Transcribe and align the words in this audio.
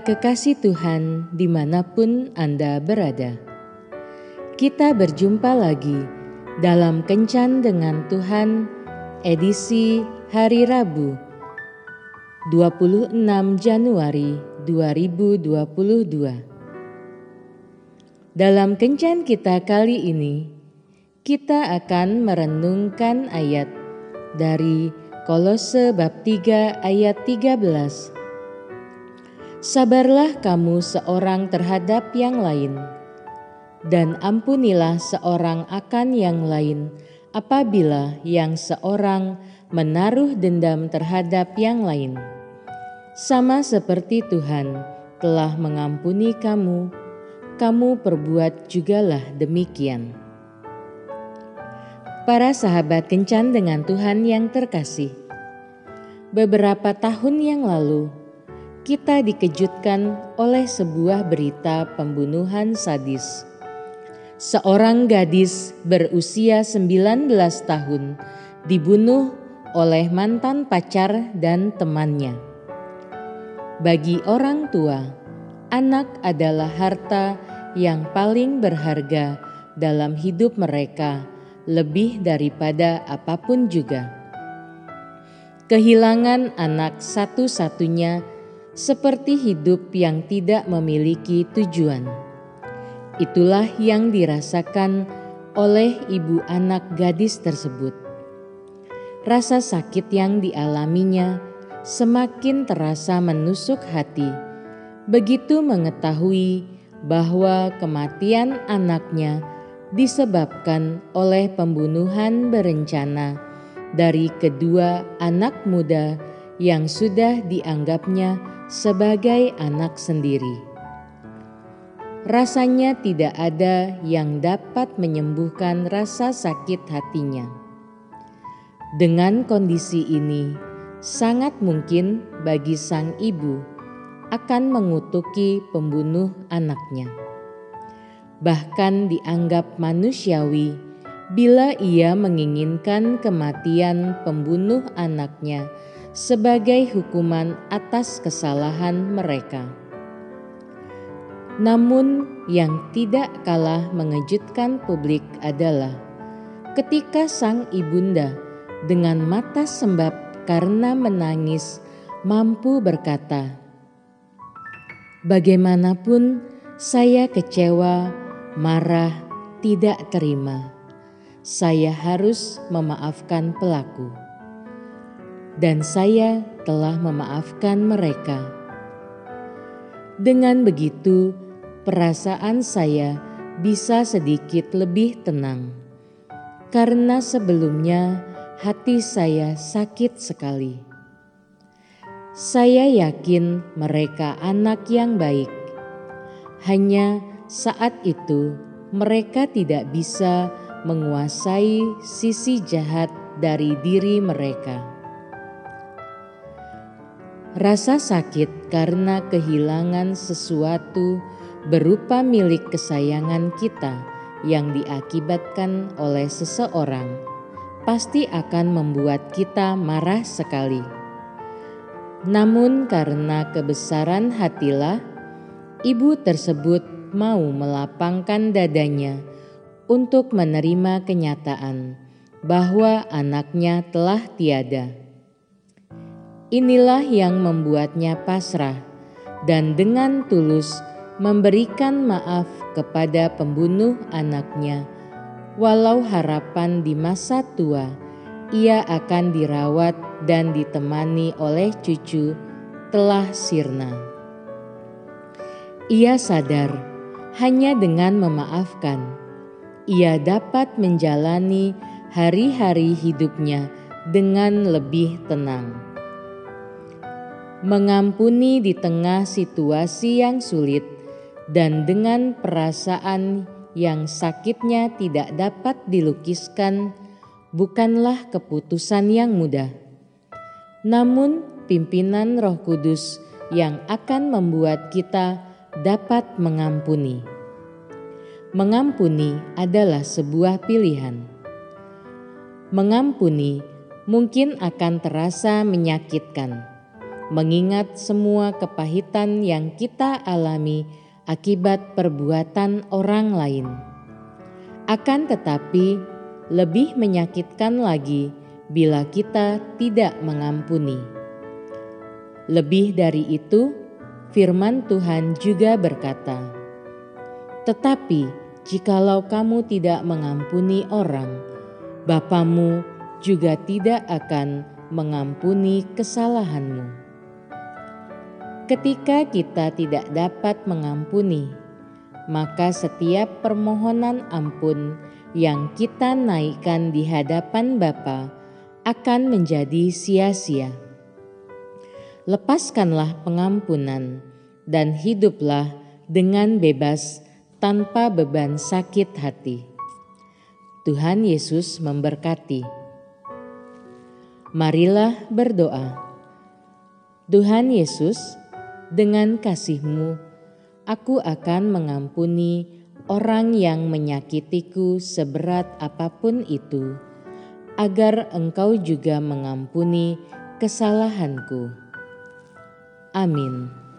Kekasih 0.00 0.56
Tuhan, 0.64 1.28
di 1.36 1.44
mana 1.44 1.84
pun 1.84 2.32
Anda 2.32 2.80
berada, 2.80 3.36
kita 4.56 4.96
berjumpa 4.96 5.52
lagi 5.52 6.08
dalam 6.64 7.04
Kencan 7.04 7.60
dengan 7.60 8.08
Tuhan, 8.08 8.64
edisi 9.28 10.00
hari 10.32 10.64
Rabu, 10.64 11.20
26 12.48 13.12
Januari 13.60 14.40
2022. 14.64 15.44
Dalam 18.32 18.80
Kencan 18.80 19.28
kita 19.28 19.60
kali 19.68 20.08
ini, 20.08 20.48
kita 21.28 21.76
akan 21.76 22.24
merenungkan 22.24 23.28
ayat 23.28 23.68
dari 24.40 24.88
Kolose 25.28 25.92
bab 25.92 26.24
3 26.24 26.80
ayat 26.80 27.20
13 27.28 28.19
Sabarlah 29.60 30.40
kamu 30.40 30.80
seorang 30.80 31.52
terhadap 31.52 32.16
yang 32.16 32.40
lain, 32.40 32.80
dan 33.92 34.16
ampunilah 34.24 34.96
seorang 34.96 35.68
akan 35.68 36.16
yang 36.16 36.48
lain 36.48 36.88
apabila 37.36 38.16
yang 38.24 38.56
seorang 38.56 39.36
menaruh 39.68 40.32
dendam 40.32 40.88
terhadap 40.88 41.52
yang 41.60 41.84
lain. 41.84 42.16
Sama 43.12 43.60
seperti 43.60 44.24
Tuhan 44.32 44.80
telah 45.20 45.52
mengampuni 45.60 46.32
kamu, 46.40 46.88
kamu 47.60 48.00
perbuat 48.00 48.64
jugalah 48.64 49.28
demikian. 49.36 50.16
Para 52.24 52.56
sahabat 52.56 53.12
kencan 53.12 53.52
dengan 53.52 53.84
Tuhan 53.84 54.24
yang 54.24 54.48
terkasih, 54.48 55.12
beberapa 56.32 56.96
tahun 56.96 57.44
yang 57.44 57.68
lalu 57.68 58.19
kita 58.80 59.20
dikejutkan 59.20 60.16
oleh 60.40 60.64
sebuah 60.64 61.28
berita 61.28 61.84
pembunuhan 62.00 62.72
sadis. 62.72 63.44
Seorang 64.40 65.04
gadis 65.04 65.76
berusia 65.84 66.64
19 66.64 67.28
tahun 67.68 68.16
dibunuh 68.64 69.36
oleh 69.76 70.08
mantan 70.08 70.64
pacar 70.64 71.12
dan 71.36 71.76
temannya. 71.76 72.32
Bagi 73.84 74.24
orang 74.24 74.72
tua, 74.72 75.04
anak 75.68 76.08
adalah 76.24 76.72
harta 76.72 77.36
yang 77.76 78.08
paling 78.16 78.64
berharga 78.64 79.36
dalam 79.76 80.16
hidup 80.16 80.56
mereka, 80.56 81.28
lebih 81.68 82.24
daripada 82.24 83.04
apa 83.04 83.36
pun 83.36 83.68
juga. 83.68 84.08
Kehilangan 85.68 86.58
anak 86.58 86.98
satu-satunya 86.98 88.39
seperti 88.80 89.36
hidup 89.36 89.92
yang 89.92 90.24
tidak 90.24 90.64
memiliki 90.64 91.44
tujuan. 91.52 92.08
Itulah 93.20 93.68
yang 93.76 94.08
dirasakan 94.08 95.04
oleh 95.52 96.00
ibu 96.08 96.40
anak 96.48 96.96
gadis 96.96 97.36
tersebut. 97.44 97.92
Rasa 99.28 99.60
sakit 99.60 100.08
yang 100.08 100.40
dialaminya 100.40 101.36
semakin 101.84 102.64
terasa 102.64 103.20
menusuk 103.20 103.84
hati, 103.92 104.32
begitu 105.04 105.60
mengetahui 105.60 106.64
bahwa 107.04 107.68
kematian 107.76 108.56
anaknya 108.64 109.44
disebabkan 109.92 111.04
oleh 111.12 111.52
pembunuhan 111.52 112.48
berencana 112.48 113.36
dari 113.92 114.32
kedua 114.40 115.04
anak 115.20 115.52
muda 115.68 116.16
yang 116.56 116.88
sudah 116.88 117.44
dianggapnya 117.44 118.59
sebagai 118.70 119.50
anak 119.58 119.98
sendiri. 119.98 120.62
Rasanya 122.30 122.94
tidak 123.02 123.34
ada 123.34 123.98
yang 124.06 124.38
dapat 124.38 124.94
menyembuhkan 124.94 125.90
rasa 125.90 126.30
sakit 126.30 126.78
hatinya. 126.86 127.50
Dengan 129.02 129.42
kondisi 129.42 130.06
ini, 130.06 130.54
sangat 131.02 131.50
mungkin 131.58 132.22
bagi 132.46 132.78
sang 132.78 133.10
ibu 133.18 133.58
akan 134.30 134.70
mengutuki 134.70 135.58
pembunuh 135.74 136.30
anaknya. 136.54 137.10
Bahkan 138.38 139.10
dianggap 139.10 139.82
manusiawi 139.82 140.78
bila 141.34 141.74
ia 141.82 142.14
menginginkan 142.14 143.18
kematian 143.18 144.14
pembunuh 144.22 144.86
anaknya 144.94 145.66
sebagai 146.10 146.90
hukuman 146.90 147.54
atas 147.70 148.18
kesalahan 148.18 149.14
mereka. 149.14 149.62
Namun, 151.60 152.26
yang 152.50 152.90
tidak 152.90 153.30
kalah 153.46 153.86
mengejutkan 153.94 154.82
publik 154.88 155.22
adalah 155.44 155.94
ketika 156.74 157.30
sang 157.30 157.68
ibunda 157.70 158.34
dengan 158.90 159.22
mata 159.22 159.68
sembab 159.68 160.14
karena 160.48 160.96
menangis 160.96 161.78
mampu 162.26 162.82
berkata, 162.82 163.60
"Bagaimanapun 165.22 166.42
saya 166.80 167.28
kecewa, 167.28 168.10
marah, 168.56 169.12
tidak 169.60 170.10
terima. 170.10 170.72
Saya 171.44 171.92
harus 171.92 172.58
memaafkan 172.72 173.52
pelaku." 173.60 174.29
Dan 175.58 175.82
saya 175.82 176.44
telah 176.62 176.94
memaafkan 177.00 177.82
mereka. 177.82 178.38
Dengan 180.20 180.62
begitu, 180.62 181.32
perasaan 181.88 182.60
saya 182.60 183.16
bisa 183.64 184.04
sedikit 184.04 184.70
lebih 184.76 185.18
tenang, 185.24 185.72
karena 186.68 187.24
sebelumnya 187.24 188.20
hati 188.60 189.00
saya 189.00 189.56
sakit 189.56 190.20
sekali. 190.20 190.76
Saya 192.36 192.86
yakin 192.86 193.64
mereka 193.74 194.36
anak 194.44 194.86
yang 194.92 195.16
baik, 195.16 195.48
hanya 196.68 197.18
saat 197.50 197.96
itu 198.04 198.54
mereka 198.92 199.48
tidak 199.48 199.88
bisa 199.90 200.52
menguasai 200.84 201.80
sisi 202.04 202.62
jahat 202.62 203.10
dari 203.40 203.74
diri 203.80 204.20
mereka. 204.20 204.99
Rasa 207.58 207.98
sakit 207.98 208.70
karena 208.70 209.26
kehilangan 209.26 210.14
sesuatu 210.14 211.18
berupa 211.66 212.22
milik 212.22 212.70
kesayangan 212.70 213.50
kita 213.58 214.06
yang 214.46 214.70
diakibatkan 214.70 215.90
oleh 215.98 216.30
seseorang 216.30 217.10
pasti 217.82 218.30
akan 218.30 218.70
membuat 218.70 219.34
kita 219.34 219.74
marah 219.74 220.22
sekali. 220.22 220.78
Namun, 222.22 222.86
karena 222.86 223.50
kebesaran 223.50 224.30
hatilah, 224.30 225.02
ibu 225.82 226.14
tersebut 226.22 226.86
mau 227.10 227.42
melapangkan 227.50 228.54
dadanya 228.54 229.18
untuk 229.90 230.30
menerima 230.30 231.02
kenyataan 231.02 231.98
bahwa 232.46 233.10
anaknya 233.10 233.82
telah 233.90 234.22
tiada. 234.38 235.09
Inilah 236.50 237.06
yang 237.06 237.46
membuatnya 237.46 238.18
pasrah 238.26 238.74
dan 239.46 239.78
dengan 239.78 240.26
tulus 240.26 240.82
memberikan 241.22 242.02
maaf 242.02 242.50
kepada 242.74 243.30
pembunuh 243.38 243.94
anaknya, 244.10 244.82
walau 245.54 246.02
harapan 246.02 246.82
di 246.82 246.98
masa 246.98 247.46
tua 247.54 247.86
ia 248.50 248.82
akan 248.82 249.30
dirawat 249.30 249.94
dan 250.26 250.50
ditemani 250.50 251.38
oleh 251.38 251.70
cucu 251.86 252.34
telah 252.90 253.30
sirna. 253.30 253.94
Ia 255.86 256.18
sadar 256.18 256.74
hanya 257.38 257.78
dengan 257.78 258.18
memaafkan, 258.18 258.98
ia 259.86 260.18
dapat 260.18 260.74
menjalani 260.82 261.78
hari-hari 262.10 262.90
hidupnya 262.98 263.70
dengan 264.10 264.66
lebih 264.66 265.14
tenang 265.30 265.89
mengampuni 267.60 268.64
di 268.64 268.72
tengah 268.72 269.28
situasi 269.28 270.24
yang 270.24 270.40
sulit, 270.40 270.84
dan 271.52 271.84
dengan 271.84 272.32
perasaan 272.32 273.44
yang 273.76 274.08
sakitnya 274.08 274.96
tidak 274.96 275.28
dapat 275.36 275.76
dilukiskan, 275.86 276.96
bukanlah 277.52 278.32
keputusan 278.32 279.12
yang 279.12 279.36
mudah. 279.36 279.68
Namun, 280.86 281.44
pimpinan 281.68 282.40
Roh 282.40 282.56
Kudus 282.64 283.20
yang 283.52 283.82
akan 283.92 284.32
membuat 284.32 284.88
kita 284.88 285.44
dapat 285.84 286.24
mengampuni. 286.40 287.20
Mengampuni 288.56 289.38
adalah 289.54 290.02
sebuah 290.02 290.64
pilihan. 290.64 291.22
Mengampuni 292.74 293.62
mungkin 294.10 294.58
akan 294.58 294.98
terasa 294.98 295.62
menyakitkan 295.62 296.69
mengingat 297.30 297.94
semua 297.94 298.50
kepahitan 298.50 299.46
yang 299.46 299.70
kita 299.78 300.18
alami 300.26 300.82
akibat 301.30 301.94
perbuatan 301.94 302.90
orang 302.90 303.30
lain. 303.30 303.66
Akan 304.90 305.30
tetapi, 305.30 306.02
lebih 306.50 306.98
menyakitkan 306.98 307.78
lagi 307.78 308.34
bila 308.66 309.06
kita 309.06 309.62
tidak 309.78 310.18
mengampuni. 310.26 310.98
Lebih 312.50 312.98
dari 312.98 313.22
itu, 313.30 313.70
firman 314.34 314.82
Tuhan 314.90 315.38
juga 315.38 315.78
berkata, 315.78 316.50
"Tetapi 317.62 318.26
jikalau 318.66 319.22
kamu 319.30 319.62
tidak 319.70 320.02
mengampuni 320.02 320.82
orang, 320.90 321.30
Bapamu 322.10 322.82
juga 323.22 323.54
tidak 323.54 324.02
akan 324.10 324.66
mengampuni 324.90 325.86
kesalahanmu." 325.94 327.09
Ketika 328.70 329.26
kita 329.26 329.74
tidak 329.74 330.14
dapat 330.14 330.62
mengampuni, 330.62 331.50
maka 332.30 332.70
setiap 332.70 333.42
permohonan 333.42 334.22
ampun 334.30 334.94
yang 335.34 335.74
kita 335.74 336.14
naikkan 336.14 336.94
di 336.94 337.02
hadapan 337.02 337.82
Bapa 337.82 338.30
akan 338.86 339.26
menjadi 339.26 339.90
sia-sia. 339.90 340.70
Lepaskanlah 342.30 343.18
pengampunan 343.26 344.22
dan 344.70 344.94
hiduplah 344.94 345.74
dengan 346.06 346.62
bebas 346.62 347.26
tanpa 347.58 348.06
beban 348.06 348.54
sakit 348.54 349.18
hati. 349.18 349.66
Tuhan 350.86 351.26
Yesus 351.26 351.82
memberkati. 351.82 352.62
Marilah 354.54 355.26
berdoa. 355.26 355.98
Tuhan 357.26 357.74
Yesus, 357.74 358.39
dengan 358.90 359.38
kasih-Mu, 359.38 360.18
aku 360.86 361.22
akan 361.22 361.70
mengampuni 361.70 362.66
orang 363.06 363.54
yang 363.54 363.86
menyakitiku 363.86 364.98
seberat 364.98 365.66
apa 365.78 366.10
pun 366.10 366.42
itu, 366.46 366.98
agar 367.78 368.30
Engkau 368.34 368.74
juga 368.78 369.22
mengampuni 369.22 370.18
kesalahanku. 370.58 371.70
Amin. 373.14 373.89